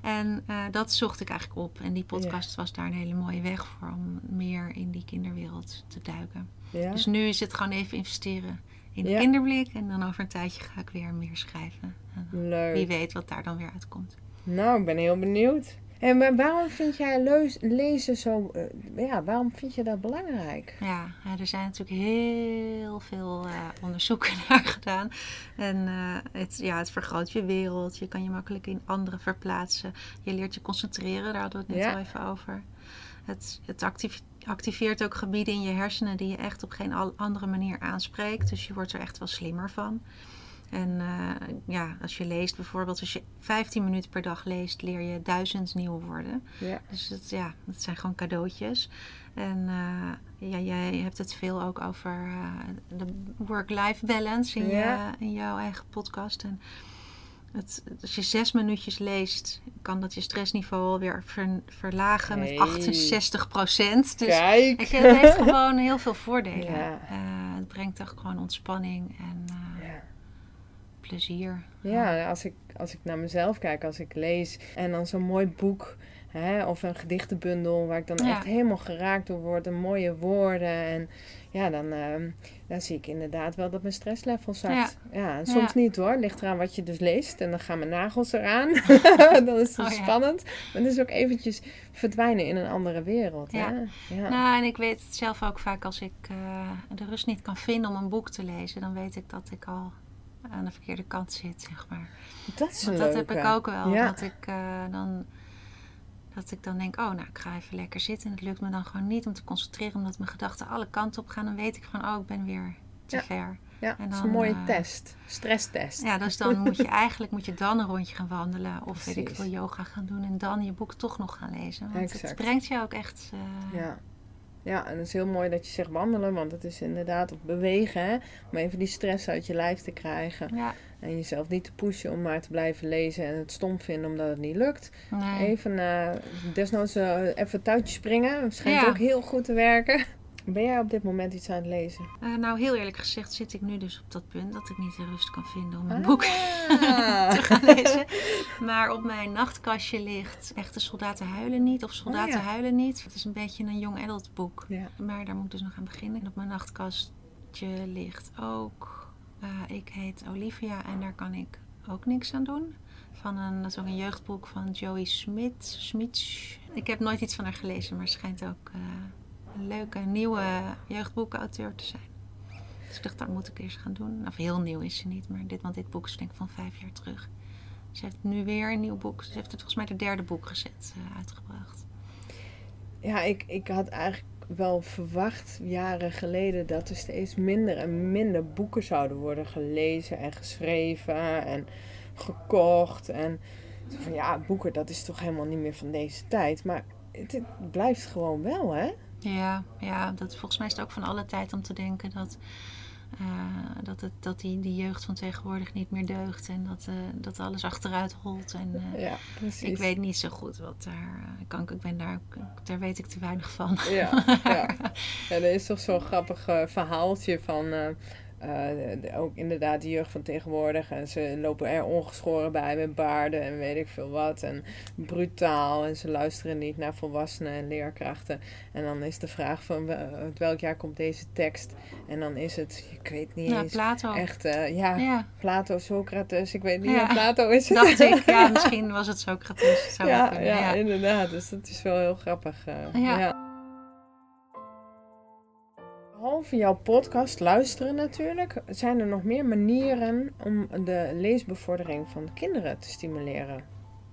[0.00, 1.80] En eh, dat zocht ik eigenlijk op.
[1.80, 5.84] En die podcast was daar een hele mooie weg voor om meer in die kinderwereld
[5.88, 6.48] te duiken.
[6.70, 6.90] ja?
[6.90, 8.60] Dus nu is het gewoon even investeren
[8.92, 9.18] in de Ja.
[9.20, 9.68] kinderblik.
[9.74, 11.94] En dan over een tijdje ga ik weer meer schrijven.
[12.14, 12.74] En Leuk.
[12.74, 14.16] wie weet wat daar dan weer uitkomt.
[14.42, 15.76] Nou, ik ben heel benieuwd.
[16.00, 17.22] En maar waarom vind jij
[17.60, 18.50] lezen zo...
[18.52, 18.62] eh,
[19.08, 20.76] ja, waarom vind je dat belangrijk?
[20.80, 21.06] Ja,
[21.38, 25.08] er zijn natuurlijk heel veel eh, onderzoeken naar gedaan.
[25.56, 27.98] En eh, het, ja, het vergroot je wereld.
[27.98, 29.94] Je kan je makkelijk in anderen verplaatsen.
[30.22, 31.92] Je leert je concentreren, daar hadden we het net Ja.
[31.92, 32.62] al even over.
[33.24, 37.46] Het, het actief- activeert ook gebieden in je hersenen die je echt op geen andere
[37.46, 38.48] manier aanspreekt.
[38.50, 40.00] Dus je wordt er echt wel slimmer van.
[40.70, 45.00] En eh, ja, als je leest bijvoorbeeld, als je 15 minuten per dag leest, leer
[45.00, 46.42] je duizend nieuwe woorden.
[46.58, 46.80] Ja.
[46.90, 48.90] Dus het, ja, dat zijn gewoon cadeautjes.
[49.34, 53.06] En eh, ja, jij hebt het veel ook over eh, de
[53.36, 55.06] work-life balance in, Ja.
[55.18, 56.42] je, in jouw eigen podcast.
[56.42, 56.60] En
[57.52, 62.50] het, als je zes minuutjes leest, kan dat je stressniveau weer ver- verlagen Hey.
[62.50, 64.18] met 68 procent.
[64.18, 64.80] Dus Kijk!
[64.80, 66.72] ik, het heeft gewoon heel veel voordelen.
[66.80, 66.98] Ja.
[67.56, 69.44] Het brengt echt gewoon ontspanning en
[69.82, 70.02] Ja.
[71.08, 71.62] Plezier.
[71.80, 75.46] Ja, als ik, als ik naar mezelf kijk, als ik lees en dan zo'n mooi
[75.46, 75.96] boek
[76.28, 78.36] hè, of een gedichtenbundel waar ik dan Ja.
[78.36, 80.68] echt helemaal geraakt door word, en mooie woorden.
[80.68, 81.08] En
[81.50, 82.30] ja, dan, ehm,
[82.66, 84.96] dan zie ik inderdaad wel dat mijn stresslevel zakt.
[85.12, 85.80] Ja, en soms Ja.
[85.80, 86.16] niet hoor.
[86.18, 88.72] Ligt eraan wat je dus leest en dan gaan mijn nagels eraan.
[89.46, 90.44] dan is het Oh spannend.
[90.44, 93.52] Maar het is ook eventjes verdwijnen in een andere wereld.
[93.52, 93.72] Ja.
[94.08, 94.14] Hè?
[94.14, 94.28] Ja.
[94.28, 97.56] Nou, en ik weet het zelf ook vaak als ik eh, de rust niet kan
[97.56, 99.92] vinden om een boek te lezen, dan weet ik dat ik al
[100.50, 102.08] aan de verkeerde kant zit, zeg maar.
[102.56, 103.88] dat is Want dat heb ik ook wel.
[103.94, 104.06] Ja.
[104.06, 105.24] Dat, ik, eh, dan,
[106.34, 108.26] dat ik dan denk, oh, nou, ik ga even lekker zitten.
[108.26, 111.22] En het lukt me dan gewoon niet om te concentreren, omdat mijn gedachten alle kanten
[111.22, 111.44] op gaan.
[111.44, 112.74] Dan weet ik van, oh, ik ben weer
[113.06, 113.22] te Ja.
[113.22, 113.58] ver.
[113.78, 115.16] Ja, En dat is een mooie eh, test.
[115.26, 116.02] Stresstest.
[116.02, 118.82] Ja, dus dan moet je eigenlijk moet je dan een rondje gaan wandelen.
[118.86, 120.22] Of weet ik veel, yoga gaan doen.
[120.24, 121.92] En dan je boek toch nog gaan lezen.
[121.92, 122.22] Want Exact.
[122.22, 123.30] het brengt je ook echt...
[123.32, 123.98] eh, Ja.
[124.66, 127.38] Ja, en het is heel mooi dat je zegt wandelen, want het is inderdaad op
[127.42, 128.14] bewegen, hè?
[128.52, 130.48] Om even die stress uit je lijf te krijgen.
[130.56, 134.10] ja, En jezelf niet te pushen om maar te blijven lezen en het stom vinden
[134.10, 134.90] omdat het niet lukt.
[135.10, 135.46] nee.
[135.48, 136.10] Even, eh
[136.54, 138.42] desnoods eh, even touwtje springen.
[138.42, 138.88] Het schijnt Ja.
[138.88, 140.04] ook heel goed te werken.
[140.48, 142.04] Ben jij op dit moment iets aan het lezen?
[142.20, 144.96] Eh, nou, heel eerlijk gezegd zit ik nu dus op dat punt dat ik niet
[144.96, 146.06] de rust kan vinden om een Ah.
[146.06, 146.22] boek
[147.36, 148.04] te gaan lezen.
[148.60, 152.48] Maar op mijn nachtkastje ligt Echte Soldaten Huilen Niet of Soldaten Oh ja.
[152.48, 153.04] Huilen Niet.
[153.04, 154.64] Het is een beetje een young adult boek.
[154.68, 154.88] Ja.
[154.98, 156.20] Maar daar moet ik dus nog aan beginnen.
[156.20, 159.06] En op mijn nachtkastje ligt ook
[159.40, 162.74] eh, Ik heet Olivia en daar kan ik ook niks aan doen.
[163.12, 165.64] Van een, dat is ook een jeugdboek van Joey Smit.
[165.78, 166.58] Smits.
[166.72, 168.80] Ik heb nooit iets van haar gelezen, maar schijnt ook eh,
[169.58, 170.44] leuke nieuwe
[170.86, 172.02] jeugdboekenauteur te zijn.
[172.86, 174.26] Dus ik dacht, dat moet ik eerst gaan doen.
[174.26, 176.48] Of heel nieuw is ze niet, maar dit, want dit boek is denk ik van
[176.48, 177.28] vijf jaar terug.
[177.90, 179.22] Ze heeft nu weer een nieuw boek.
[179.22, 181.86] Ze heeft het volgens mij de derde boek gezet, eh, uitgebracht.
[183.00, 188.52] Ja, ik, ik had eigenlijk wel verwacht jaren geleden dat er steeds minder en minder
[188.52, 191.66] boeken zouden worden gelezen en geschreven en
[192.14, 193.08] gekocht.
[193.08, 193.40] En
[193.88, 196.64] van ja, boeken, dat is toch helemaal niet meer van deze tijd.
[196.64, 197.40] Maar het
[197.70, 198.92] blijft gewoon wel, hè?
[199.18, 202.38] Ja, ja dat, volgens mij is het ook van alle tijd om te denken dat,
[203.18, 203.26] eh,
[203.82, 206.48] dat, het, dat die, die jeugd van tegenwoordig niet meer deugt.
[206.48, 208.54] En dat, eh, dat alles achteruit holt.
[208.54, 209.68] En, eh, Ja, precies.
[209.68, 211.36] ik weet niet zo goed wat daar...
[211.40, 212.20] ik, kan, ik ben daar,
[212.62, 213.78] daar weet ik te weinig van.
[213.90, 214.76] Ja, ja.
[215.28, 217.64] ja, er is toch zo'n grappig verhaaltje van.
[218.38, 218.48] Eh,
[219.00, 220.90] de- ook inderdaad de jeugd van tegenwoordig.
[220.90, 224.42] En ze lopen er ongeschoren bij met baarden en weet ik veel wat.
[224.42, 225.84] En brutaal.
[225.84, 228.40] En ze luisteren niet naar volwassenen en leerkrachten.
[228.72, 229.86] En dan is de vraag van
[230.38, 231.74] welk jaar komt deze tekst?
[232.08, 233.72] En dan is het, ik weet niet Ja, eens.
[233.72, 234.12] Plato.
[234.14, 236.54] Echt, eh, ja, Ja, Plato, Socrates.
[236.54, 237.06] Ik weet niet, Ja.
[237.06, 237.78] Plato is het.
[237.82, 238.22] dacht ik.
[238.26, 239.94] Ja, misschien was het Socrates.
[239.94, 240.72] Zou ja, ja.
[240.74, 241.30] inderdaad.
[241.30, 242.66] Dus dat is wel heel grappig.
[242.66, 243.45] eh, Ja.
[246.26, 252.78] Behalve jouw podcast luisteren natuurlijk, zijn er nog meer manieren om de leesbevordering van kinderen
[252.78, 253.64] te stimuleren.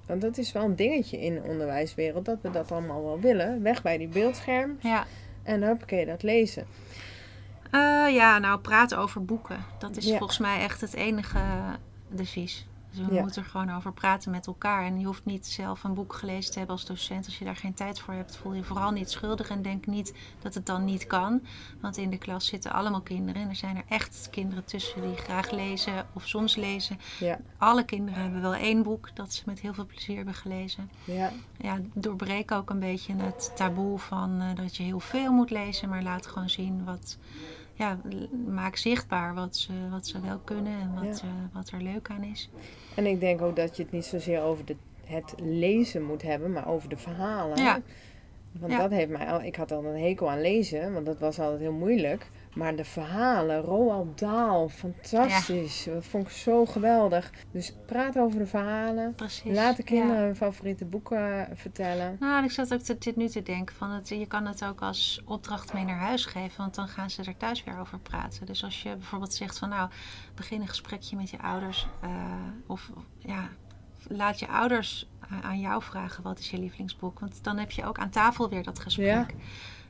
[0.06, 3.62] Want dat is wel een dingetje in de onderwijswereld, dat we dat allemaal wel willen.
[3.62, 5.06] Weg bij die beeldscherm ja.
[5.44, 6.66] en huppakee, dat lezen.
[7.72, 9.66] Eh, ja, nou, praten over boeken.
[9.80, 10.18] Dat is Ja.
[10.18, 11.40] volgens mij echt het enige
[12.10, 12.68] devies.
[12.96, 13.22] Dus we Ja.
[13.22, 14.86] moeten er gewoon over praten met elkaar.
[14.86, 17.26] En je hoeft niet zelf een boek gelezen te hebben als docent.
[17.26, 19.50] Als je daar geen tijd voor hebt, voel je vooral niet schuldig.
[19.50, 21.42] En denk niet dat het dan niet kan.
[21.82, 23.42] Want in de klas zitten allemaal kinderen.
[23.42, 27.00] En er zijn er echt kinderen tussen die graag lezen of soms lezen.
[27.20, 30.90] Ja, Alle kinderen hebben wel één boek dat ze met heel veel plezier hebben gelezen.
[31.04, 35.50] ja, Ja, doorbreek ook een beetje het taboe van eh, dat je heel veel moet
[35.50, 35.90] lezen.
[35.90, 37.18] Maar laat gewoon zien wat...
[37.84, 37.98] Ja,
[38.48, 41.28] maak zichtbaar wat ze, wat ze wel kunnen en wat, Ja.
[41.28, 42.50] eh, wat er leuk aan is.
[42.96, 46.52] En ik denk ook dat je het niet zozeer over de, het lezen moet hebben,
[46.52, 47.62] maar over de verhalen.
[47.64, 47.82] Ja.
[48.52, 48.78] Want Ja.
[48.78, 51.60] dat heeft mij al, ik had al een hekel aan lezen, want dat was altijd
[51.60, 52.28] heel moeilijk.
[52.56, 55.84] Maar de verhalen, Roald Dahl, fantastisch.
[55.84, 57.32] Dat vond ik zo geweldig.
[57.52, 59.16] Dus praat over de verhalen.
[59.16, 59.56] Precies.
[59.56, 60.26] Laat de kinderen Ja.
[60.26, 62.18] hun favoriete boeken vertellen.
[62.20, 64.82] Nou, ik zat ook te, dit nu te denken van het, je kan het ook
[64.82, 68.46] als opdracht mee naar huis geven, want dan gaan ze er thuis weer over praten.
[68.46, 69.90] Dus als je bijvoorbeeld zegt van nou,
[70.36, 72.10] begin een gesprekje met je ouders eh,
[72.68, 73.50] of ja,
[74.08, 77.86] laat je ouders a- aan jou vragen wat is je lievelingsboek, want dan heb je
[77.86, 79.34] ook aan tafel weer dat gesprek.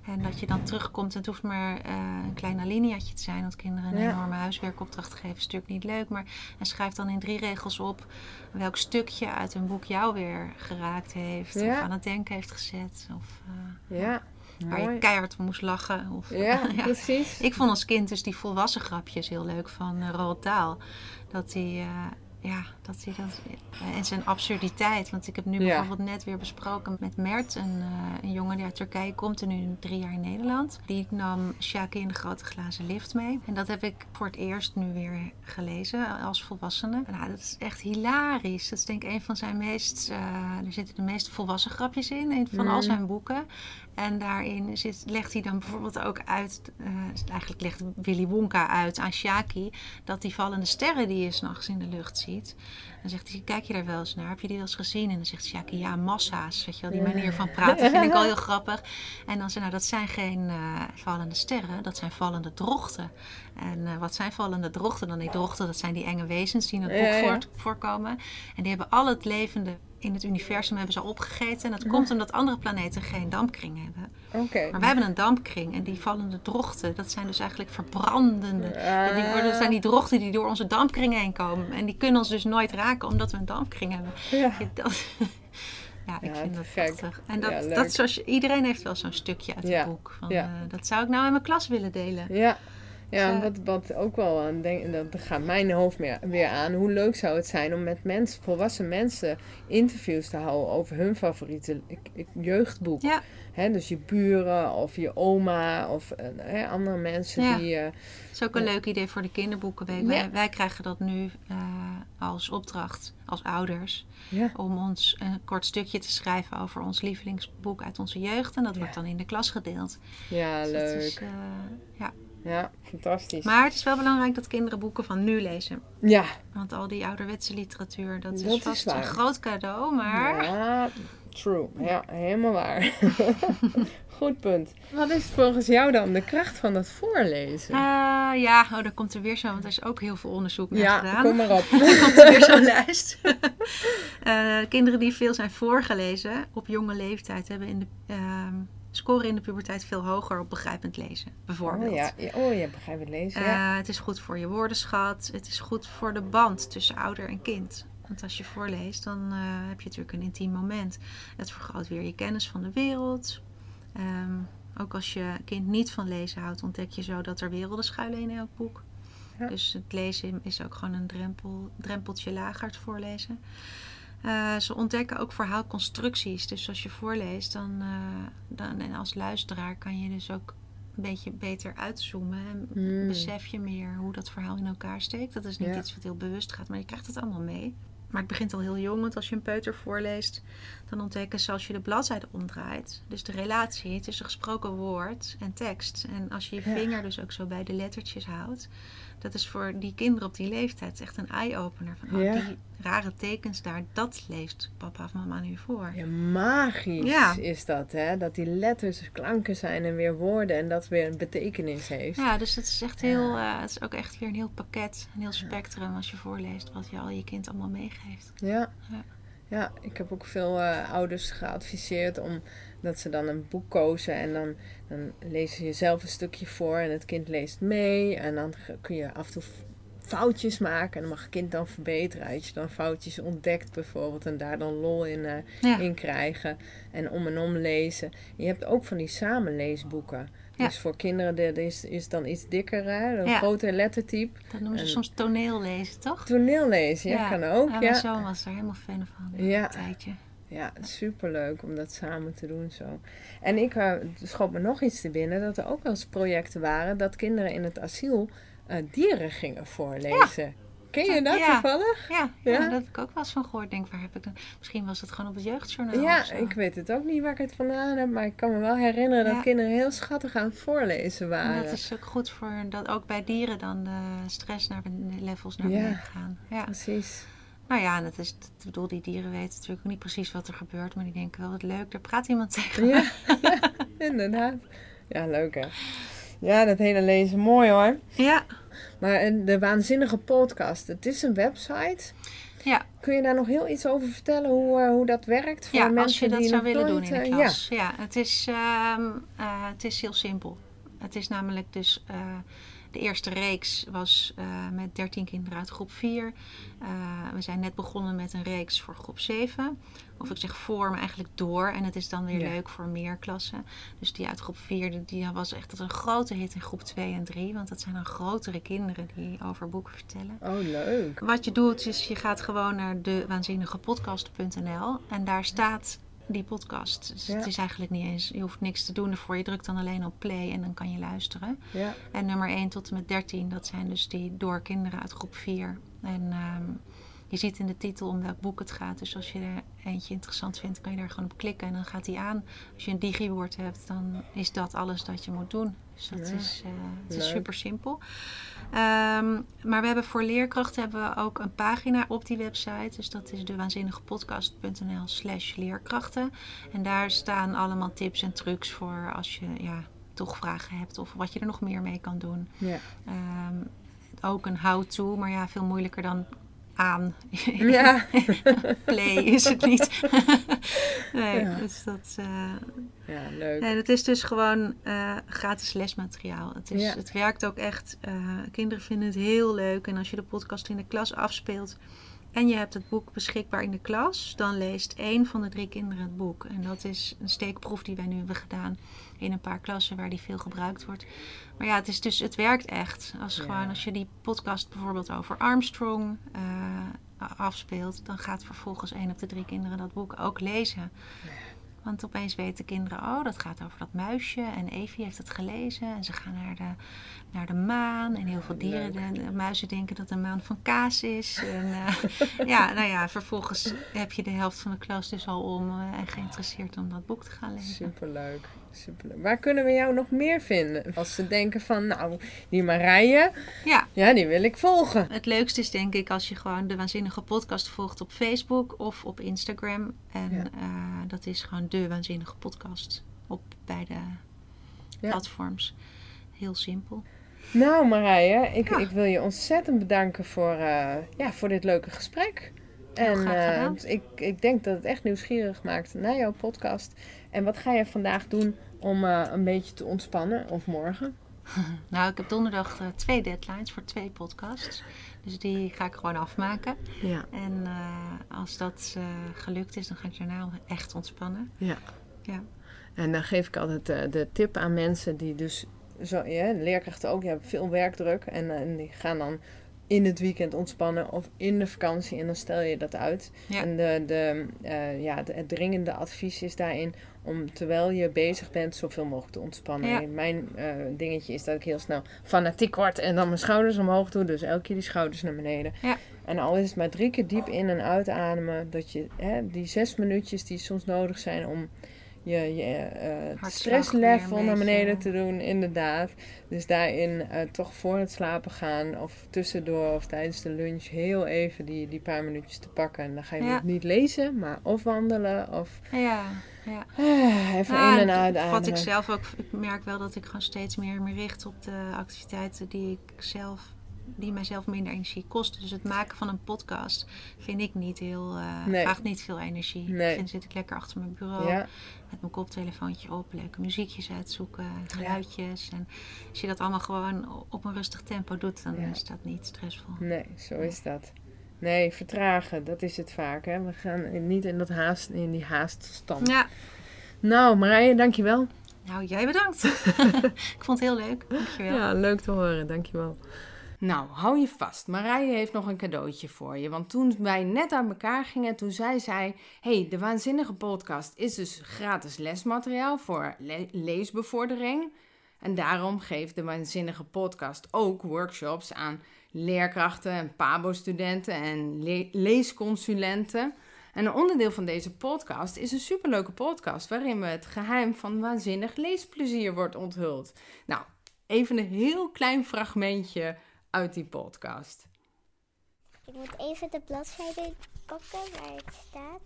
[0.06, 1.94] En dat je dan terugkomt, het hoeft maar eh,
[2.26, 4.12] een klein alineaatje te zijn, want kinderen een Ja.
[4.12, 6.10] enorme huiswerkopdracht geven is natuurlijk niet leuk.
[6.10, 6.26] Maar
[6.60, 8.06] en schrijf dan in drie regels op
[8.52, 11.72] welk stukje uit een boek jou weer geraakt heeft, Ja.
[11.78, 14.22] of aan het denken heeft gezet, of eh, Ja,
[14.68, 16.10] waar je keihard moest lachen.
[16.12, 17.40] Of, Ja, precies.
[17.40, 20.78] Ik vond als kind dus die volwassen grapjes heel leuk van uh, Roald Dahl.
[21.32, 21.88] Dat hij,
[22.44, 23.42] ja, dat dat...
[23.96, 25.10] En zijn absurditeit.
[25.10, 25.78] Want ik heb nu Ja.
[25.80, 27.56] bijvoorbeeld net weer besproken met Mert.
[27.56, 30.80] Een, eh, een jongen die uit Turkije komt en nu drie jaar in Nederland.
[30.86, 33.40] Die nam Shaki in de grote glazen lift mee.
[33.46, 37.04] En dat heb ik voor het eerst nu weer gelezen als volwassene.
[37.12, 38.70] Nou, dat is echt hilarisch.
[38.70, 40.10] Dat is denk ik een van zijn meest...
[40.10, 40.18] eh,
[40.66, 42.82] er zitten de meest volwassen grapjes in, in van al Mm.
[42.82, 43.46] zijn boeken.
[43.96, 46.88] En daarin zit, legt hij dan bijvoorbeeld ook uit, eh,
[47.30, 49.70] eigenlijk legt Willy Wonka uit aan Shaki,
[50.04, 52.56] dat die vallende sterren die je s'nachts in de lucht ziet.
[53.02, 54.30] Dan zegt hij, kijk je daar wel eens naar?
[54.30, 55.10] Heb je die wel eens gezien?
[55.10, 56.66] En dan zegt Shaki, ja, massa's.
[56.66, 58.84] Weet je wel, die manier van praten vind ik al heel grappig.
[59.26, 63.12] En dan zei nou, dat zijn geen eh, vallende sterren, dat zijn vallende drochten.
[63.56, 65.20] En eh, wat zijn vallende drochten dan?
[65.20, 67.28] Die drochten, dat zijn die enge wezens die in het boek Ja, ja.
[67.28, 68.18] voort- voorkomen.
[68.56, 71.66] En die hebben al het levende in het universum hebben ze al opgegeten.
[71.66, 74.12] En dat komt omdat andere planeten geen dampkring hebben.
[74.46, 74.68] Oké.
[74.72, 78.68] Maar wij hebben een dampkring en die vallende drochten, dat zijn dus eigenlijk verbrandende.
[78.68, 79.16] Ah.
[79.16, 81.72] Die worden, dat zijn die drochten die door onze dampkring heen komen.
[81.72, 84.12] En die kunnen ons dus nooit raken omdat we een dampkring hebben.
[84.32, 84.52] Ja.
[84.74, 84.94] Dat,
[86.08, 86.96] ja, ik Ja, vind dat gek.
[86.96, 87.22] prachtig.
[87.26, 90.16] En dat, Ja, dat zoals iedereen heeft wel zo'n stukje uit het boek.
[90.20, 90.44] Van, Ja.
[90.44, 92.26] eh, dat zou ik nou in mijn klas willen delen.
[92.30, 92.58] Ja,
[93.14, 96.74] ja wat, wat ook wel aan denk, dat gaat mijn hoofd meer, weer aan.
[96.74, 101.16] Hoe leuk zou het zijn om met mensen, volwassen mensen interviews te houden over hun
[101.16, 101.82] favoriete
[102.34, 103.02] jeugdboek.
[103.02, 103.22] Ja.
[103.52, 107.58] Hè, dus je buren of je oma of eh, andere mensen Ja.
[107.58, 107.76] die.
[107.76, 107.94] eh, Dat
[108.32, 110.02] is ook een leuk idee voor de kinderboekenweek.
[110.02, 110.08] Ja.
[110.08, 111.58] Wij, wij krijgen dat nu eh,
[112.20, 114.06] als opdracht, als ouders.
[114.30, 118.56] ja, om ons een kort stukje te schrijven over ons lievelingsboek uit onze jeugd.
[118.56, 119.98] En dat wordt dan in de klas gedeeld.
[120.30, 121.02] ja, Dus dat leuk.
[121.02, 121.28] is, eh,
[122.00, 122.12] ja.
[122.44, 123.44] Ja, fantastisch.
[123.46, 125.82] Maar het is wel belangrijk dat kinderen boeken van nu lezen.
[126.02, 129.96] ja, Want al die ouderwetse literatuur, dat, Dat is vast een groot cadeau.
[129.96, 130.90] Maar ja,
[131.30, 131.68] true.
[131.80, 132.92] Ja, helemaal waar.
[134.18, 134.74] Goed punt.
[134.92, 137.74] Wat is volgens jou dan de kracht van dat voorlezen?
[137.76, 137.80] Eh,
[138.42, 140.80] ja, oh, daar komt er weer zo, want er is ook heel veel onderzoek naar
[140.80, 141.24] ja, gedaan.
[141.24, 141.64] kom maar op.
[141.82, 143.18] Er komt er weer zo'n lijst.
[144.24, 148.54] Eh, kinderen die veel zijn voorgelezen op jonge leeftijd hebben in de, ehm,
[148.96, 151.32] scoren in de puberteit veel hoger op begrijpend lezen.
[151.46, 151.92] Bijvoorbeeld.
[151.92, 153.42] Oh ja, oh ja, begrijp het lezen.
[153.42, 153.72] ja.
[153.72, 155.30] Eh, het is goed voor je woordenschat.
[155.34, 157.86] Het is goed voor de band tussen ouder en kind.
[158.08, 160.98] Want als je voorleest, dan eh, heb je natuurlijk een intiem moment.
[161.38, 163.42] Het vergroot weer je kennis van de wereld.
[163.94, 164.38] Ehm,
[164.78, 168.20] ook als je kind niet van lezen houdt, ontdek je zo dat er werelden schuilen
[168.20, 168.84] in elk boek.
[169.40, 169.48] Ja.
[169.48, 173.40] Dus het lezen is ook gewoon een drempel, drempeltje lager, het voorlezen.
[174.24, 176.48] Eh, ze ontdekken ook verhaalconstructies.
[176.48, 177.88] Dus als je voorleest, dan, eh,
[178.48, 180.54] dan en als luisteraar kan je dus ook
[180.96, 182.40] een beetje beter uitzoomen.
[182.48, 183.08] En Hmm.
[183.08, 185.34] besef je meer hoe dat verhaal in elkaar steekt.
[185.34, 185.78] Dat is niet Ja.
[185.78, 187.76] iets wat heel bewust gaat, maar je krijgt het allemaal mee.
[188.10, 190.44] Maar het begint al heel jong, want als je een peuter voorleest,
[190.90, 193.04] dan ontdekken ze als je de bladzijde omdraait.
[193.08, 196.08] Dus de relatie tussen gesproken woord en tekst.
[196.10, 196.76] En als je je Ja.
[196.76, 198.70] vinger dus ook zo bij de lettertjes houdt.
[199.24, 201.98] Dat is voor die kinderen op die leeftijd echt een eye-opener.
[202.00, 202.34] Van, oh, Ja.
[202.34, 205.92] die rare tekens daar, dat leest papa of mama nu voor.
[205.96, 207.36] Ja, magisch Ja.
[207.40, 208.18] is dat, hè?
[208.18, 212.18] Dat die letters klanken zijn en weer woorden en dat weer een betekenis heeft.
[212.18, 215.08] Ja, dus het is echt heel, eh, het is ook echt weer een heel pakket,
[215.16, 218.32] een heel spectrum als je voorleest wat je al je kind allemaal meegeeft.
[218.36, 218.72] Ja.
[218.90, 219.04] Ja.
[219.48, 222.42] Ja, ik heb ook veel eh, ouders geadviseerd om
[222.84, 224.56] dat ze dan een boek kozen en dan,
[224.88, 228.16] dan lezen je zelf een stukje voor en het kind leest mee.
[228.16, 229.44] En dan kun je af en toe
[230.02, 230.94] foutjes maken.
[230.94, 232.28] En dan mag een kind dan verbeteren.
[232.28, 234.26] Als je dan foutjes ontdekt bijvoorbeeld.
[234.26, 235.80] En daar dan lol in, eh, Ja.
[235.80, 236.58] in krijgen.
[236.92, 238.12] En om en om lezen.
[238.36, 240.28] Je hebt ook van die samenleesboeken.
[240.56, 240.66] Ja.
[240.66, 242.84] Dus voor kinderen is, is dan iets dikker.
[242.84, 243.20] Hè?
[243.20, 243.38] Een Ja.
[243.38, 244.40] groter lettertype.
[244.52, 246.26] Dat noemen ze En- soms toneel lezen, toch?
[246.26, 247.70] Toneel lezen, ja, kan ook.
[247.70, 249.46] Ja, mijn zoon was daar helemaal fan van.
[249.46, 249.64] Ja.
[249.64, 250.12] Een tijdje.
[250.54, 253.00] Ja superleuk om dat samen te doen zo.
[253.42, 255.42] En ik uh, schoot me nog iets te binnen.
[255.42, 256.98] Dat er ook wel eens projecten waren.
[256.98, 258.30] Dat kinderen in het asiel
[258.66, 260.54] eh, dieren gingen voorlezen.
[260.92, 261.52] Ken je dat Ja.
[261.62, 262.10] toevallig?
[262.10, 262.52] Ja, ja?
[262.52, 262.60] Ja?
[262.60, 263.72] daar heb ik ook wel eens van gehoord.
[263.72, 264.34] Denk, waar heb ik dan?
[264.60, 265.96] Misschien was het gewoon op het jeugdjournaal.
[265.96, 268.10] of Ja, ik weet het ook niet waar ik het vandaan heb.
[268.10, 271.64] Maar ik kan me wel herinneren dat kinderen heel schattig aan het voorlezen En waren.
[271.64, 274.82] dat is ook goed voor dat ook bij dieren dan de stress naar
[275.20, 276.38] levels naar beneden gaan.
[276.50, 276.64] Ja.
[276.64, 277.26] Precies.
[277.74, 280.48] Nou ja, en dat is, ik bedoel, die dieren weten natuurlijk ook niet precies wat
[280.48, 282.88] er gebeurt, maar die denken wel wat leuk, daar praat iemand tegen.
[282.88, 283.04] Ja,
[283.42, 283.60] ja,
[284.10, 284.54] inderdaad.
[285.08, 285.66] Ja, leuk hè.
[286.40, 287.98] Ja, dat hele lezen, mooi hoor.
[288.10, 288.46] Ja,
[289.00, 292.04] Maar de waanzinnige podcast, het is een website.
[292.64, 292.86] ja.
[293.00, 295.68] Kun je daar nog heel iets over vertellen hoe, eh, hoe dat werkt?
[295.68, 297.68] Voor ja mensen als je dat die zou willen doen in de eh, klas.
[297.70, 299.02] Ja, het, is, ehm,
[299.36, 300.58] eh, het is heel simpel.
[300.98, 302.04] Het is namelijk dus,
[302.94, 306.34] de eerste reeks was eh, met 13 kinderen uit groep 4.
[306.80, 306.88] Eh,
[307.34, 309.80] we zijn net begonnen met een reeks voor groep 7.
[310.18, 311.68] Of ik zeg voor, maar eigenlijk door.
[311.68, 312.50] En het is dan weer Ja.
[312.50, 313.66] leuk voor meer klassen.
[314.00, 317.24] Dus die uit groep 4, die- was echt een grote hit in groep 2 en
[317.24, 317.54] 3.
[317.54, 320.38] Want dat zijn dan grotere kinderen die over boeken vertellen.
[320.42, 321.20] Oh, leuk.
[321.20, 327.12] Wat je doet is je gaat gewoon naar de waanzinnigepodcast.nl en daar staat die podcast.
[327.14, 327.36] Dus Ja.
[327.36, 329.38] het is eigenlijk niet eens, je hoeft niks te doen ervoor.
[329.38, 331.60] Je drukt dan alleen op play en dan kan je luisteren.
[331.72, 335.12] Ja, En nummer 1 tot en met 13, dat zijn dus die door kinderen uit
[335.12, 335.80] groep 4.
[336.02, 336.64] En ehm,
[337.34, 339.00] je ziet in de titel om welk boek het gaat.
[339.00, 341.86] Dus als je er eentje interessant vindt, kan je daar gewoon op klikken en dan
[341.86, 342.44] gaat die aan.
[342.74, 345.76] Als je een digiwoord hebt, dan is dat alles dat je moet doen.
[345.96, 346.72] Dus dat Ja, is, eh,
[347.08, 348.00] het is super simpel.
[348.72, 352.96] Ehm, maar we hebben voor leerkrachten hebben we ook een pagina op die website.
[352.96, 356.32] Dus dat is de waanzinnigepodcast.nl slash leerkrachten.
[356.72, 361.14] En daar staan allemaal tips en trucs voor als je ja, toch vragen hebt of
[361.14, 362.48] wat je er nog meer mee kan doen.
[362.58, 362.78] ja.
[363.06, 363.56] Ehm,
[364.22, 366.26] ook een how-to, maar ja, veel moeilijker dan
[366.76, 367.16] aan.
[367.58, 368.06] Ja.
[368.86, 370.02] Play is het niet.
[371.14, 371.56] nee, Ja.
[371.56, 372.16] dus dat...
[372.20, 372.52] eh,
[373.06, 373.62] ja leuk.
[373.62, 376.52] en het is dus gewoon eh, gratis lesmateriaal.
[376.56, 376.94] Het, is, Ja.
[376.96, 377.98] het werkt ook echt.
[378.02, 378.14] eh,
[378.52, 379.88] kinderen vinden het heel leuk.
[379.88, 381.78] En als je de podcast in de klas afspeelt
[382.34, 385.68] en je hebt het boek beschikbaar in de klas, dan leest één van de drie
[385.68, 386.46] kinderen het boek.
[386.46, 388.78] En dat is een steekproef die wij nu hebben gedaan
[389.18, 391.06] in een paar klassen waar die veel gebruikt wordt.
[391.58, 393.14] Maar ja, het, is dus, het werkt echt.
[393.22, 393.42] Als, Ja.
[393.44, 396.42] gewoon, als je die podcast bijvoorbeeld over Armstrong eh,
[397.38, 400.92] afspeelt, dan gaat vervolgens één op de drie kinderen dat boek ook lezen.
[401.84, 404.42] Want opeens weten kinderen, oh, dat gaat over dat muisje.
[404.42, 405.96] En Evie heeft het gelezen.
[405.96, 406.84] En ze gaan naar de,
[407.32, 408.16] naar de maan.
[408.16, 411.44] En heel veel dieren, de, de muizen denken dat de maan van kaas is.
[411.44, 415.42] En, eh, ja, nou ja, vervolgens heb je de helft van de klas dus al
[415.42, 417.74] om eh, en geïnteresseerd om dat boek te gaan lezen.
[417.74, 418.48] Superleuk.
[419.16, 420.96] Waar kunnen we jou nog meer vinden?
[420.96, 422.18] Als ze denken van, nou,
[422.50, 423.32] die Marije,
[423.66, 425.08] Ja, ja, die wil ik volgen.
[425.12, 429.06] het leukste is denk ik als je gewoon de Waanzinnige Podcast volgt op Facebook of
[429.06, 429.94] op Instagram.
[430.12, 430.44] En Ja.
[430.44, 433.94] eh, dat is gewoon de Waanzinnige Podcast op beide
[435.00, 435.10] Ja.
[435.10, 435.76] platforms.
[436.38, 437.04] Heel simpel.
[437.52, 438.78] Nou Marije, ik, Ja.
[438.78, 442.52] ik wil je ontzettend bedanken voor, eh, ja, voor dit leuke gesprek.
[442.94, 446.94] En eh, ik, ik denk dat het echt nieuwsgierig maakt naar jouw podcast.
[447.30, 450.50] En wat ga je vandaag doen om eh, een beetje te ontspannen?
[450.50, 451.16] Of morgen?
[451.88, 454.84] Nou, ik heb donderdag eh, twee deadlines voor twee podcasts.
[455.24, 456.76] Dus die ga ik gewoon afmaken.
[457.02, 457.26] Ja.
[457.32, 457.68] En
[458.28, 458.98] als dat
[459.34, 461.52] gelukt is, dan ga ik daarna echt ontspannen.
[461.58, 461.78] ja.
[462.22, 462.44] Ja.
[462.94, 465.66] En dan geef ik altijd de tip aan mensen die dus,
[466.04, 468.24] zo, ja, leerkrachten ook, die hebben veel werkdruk.
[468.24, 469.40] En, en die gaan dan
[469.94, 473.32] in het weekend ontspannen of in de vakantie en dan stel je dat uit.
[473.48, 473.62] Ja.
[473.64, 478.52] En de, de, eh, ja, de- het dringende advies is daarin om terwijl je bezig
[478.52, 479.90] bent zoveel mogelijk te ontspannen.
[479.90, 480.02] Ja.
[480.08, 484.10] Mijn eh, dingetje is dat ik heel snel fanatiek word en dan mijn schouders omhoog
[484.10, 484.24] doe.
[484.26, 485.74] Dus elke keer die schouders naar beneden.
[485.82, 485.98] Ja.
[486.26, 488.70] En al is het maar drie keer diep in en uitademen.
[488.70, 491.70] Dat je hè, die zes minuutjes die soms nodig zijn om
[492.24, 496.12] je, je eh, Hartslag stresslevel naar beneden te doen, inderdaad.
[496.48, 501.26] Dus daarin eh, toch voor het slapen gaan of tussendoor of tijdens de lunch heel
[501.26, 503.04] even die, die paar minuutjes te pakken.
[503.04, 503.62] En dan ga je Ja.
[503.64, 506.24] niet lezen, maar of wandelen of Ja,
[506.66, 506.86] ja.
[506.98, 508.52] ah, even Nou, in en en uitademen.
[508.52, 511.64] Wat ik zelf ook, ik merk wel dat ik gewoon steeds meer me richt op
[511.64, 513.62] de activiteiten die ik zelf
[514.06, 515.62] die mijzelf minder energie kosten.
[515.62, 518.82] Dus het maken van een podcast vind ik niet heel, uh, Nee.
[518.82, 519.90] vraagt niet veel energie.
[519.90, 520.16] Nee.
[520.16, 521.68] Vind, zit ik lekker achter mijn bureau Ja,
[522.10, 525.70] met mijn koptelefoontje op, leuke muziekjes uitzoeken, geluidjes.
[525.74, 525.88] En
[526.30, 528.88] als je dat allemaal gewoon op een rustig tempo doet, dan Ja.
[528.88, 529.94] is dat niet stressvol.
[530.00, 531.12] nee, zo is dat.
[531.60, 533.46] Nee, vertragen, dat is het vaak.
[533.46, 533.62] Hè?
[533.64, 536.28] We gaan niet in, dat haast, in die haaststand.
[536.28, 536.48] Ja,
[537.20, 538.48] Nou, Marije, dankjewel.
[538.86, 539.64] nou jij bedankt.
[540.58, 541.26] ik vond het heel leuk.
[541.30, 541.76] Dankjewel.
[541.78, 543.18] Ja, leuk te horen, dankjewel.
[543.84, 544.88] Nou, hou je vast.
[544.88, 546.70] Marije heeft nog een cadeautje voor je.
[546.70, 549.36] Want toen wij net uit elkaar gingen, toen zei zij...
[549.62, 554.94] hey, de Waanzinnige podcast is dus gratis lesmateriaal voor le- leesbevordering.
[555.40, 563.54] En daarom geeft de Waanzinnige podcast ook workshops aan leerkrachten en PABO-studenten en le- leesconsulenten.
[563.94, 566.90] En een onderdeel van deze podcast is een superleuke podcast...
[566.90, 570.34] waarin we het geheim van waanzinnig leesplezier wordt onthuld.
[570.66, 570.82] Nou,
[571.28, 573.38] even een heel klein fragmentje
[573.74, 574.86] uit die podcast.
[576.06, 577.54] Ik moet even de bladzijde
[577.86, 579.22] pakken waar het staat.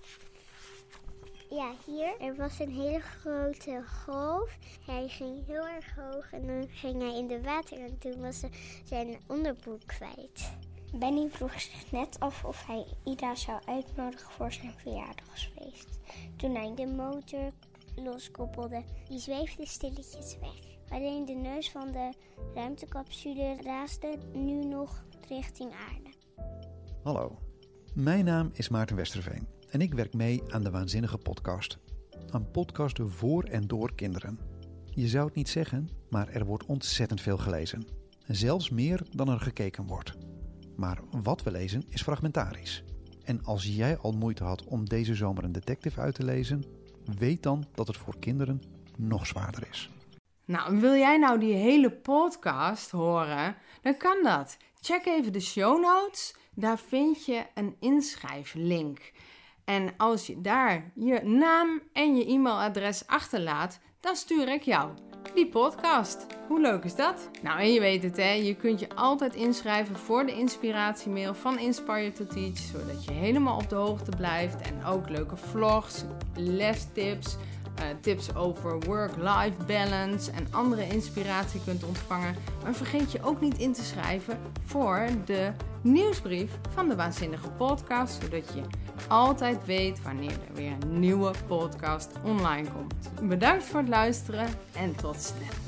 [1.49, 2.19] Ja, hier.
[2.19, 4.57] Er was een hele grote golf.
[4.85, 8.43] Hij ging heel erg hoog en dan ging hij in de water en toen was
[8.85, 10.51] zijn onderbroek kwijt.
[10.93, 15.99] Benny vroeg zich net af of hij Ida zou uitnodigen voor zijn verjaardagsfeest.
[16.37, 17.51] Toen hij de motor
[17.95, 20.66] loskoppelde, die zweefde stilletjes weg.
[20.89, 22.13] Alleen de neus van de
[22.53, 26.09] ruimtecapsule raasde nu nog richting aarde.
[27.03, 27.39] Hallo,
[27.93, 31.77] mijn naam is Maarten Westerveen en ik werk mee aan de Waanzinnige Podcast.
[32.27, 34.39] Een podcast voor en door kinderen.
[34.85, 37.85] Je zou het niet zeggen, maar er wordt ontzettend veel gelezen.
[38.27, 40.13] Zelfs meer dan er gekeken wordt.
[40.75, 42.83] Maar wat we lezen is fragmentarisch.
[43.23, 46.63] En als jij al moeite had om deze zomer een detective uit te lezen,
[47.17, 48.61] weet dan dat het voor kinderen
[48.97, 49.89] nog zwaarder is.
[50.47, 53.55] Nou, wil jij nou die hele podcast horen?
[53.81, 54.57] Dan kan dat.
[54.81, 56.35] Check even de show notes.
[56.53, 59.11] Daar vind je een inschrijflink.
[59.65, 64.91] En als je daar je naam en je e-mailadres achterlaat, dan stuur ik jou
[65.33, 66.25] die podcast.
[66.47, 67.29] Hoe leuk is dat?
[67.41, 71.59] Nou, en je weet het hè, je kunt je altijd inschrijven voor de inspiratiemail van
[71.59, 76.03] Inspire to Teach, zodat je helemaal op de hoogte blijft en ook leuke vlogs,
[76.35, 77.37] lestips,
[78.01, 82.35] tips over work-life balance en andere inspiratie kunt ontvangen.
[82.63, 88.21] Maar vergeet je ook niet in te schrijven voor de nieuwsbrief van de Waanzinnige Podcast,
[88.21, 88.61] zodat je
[89.07, 93.29] altijd weet wanneer er weer een nieuwe podcast online komt.
[93.29, 95.66] Bedankt voor het luisteren en tot snel.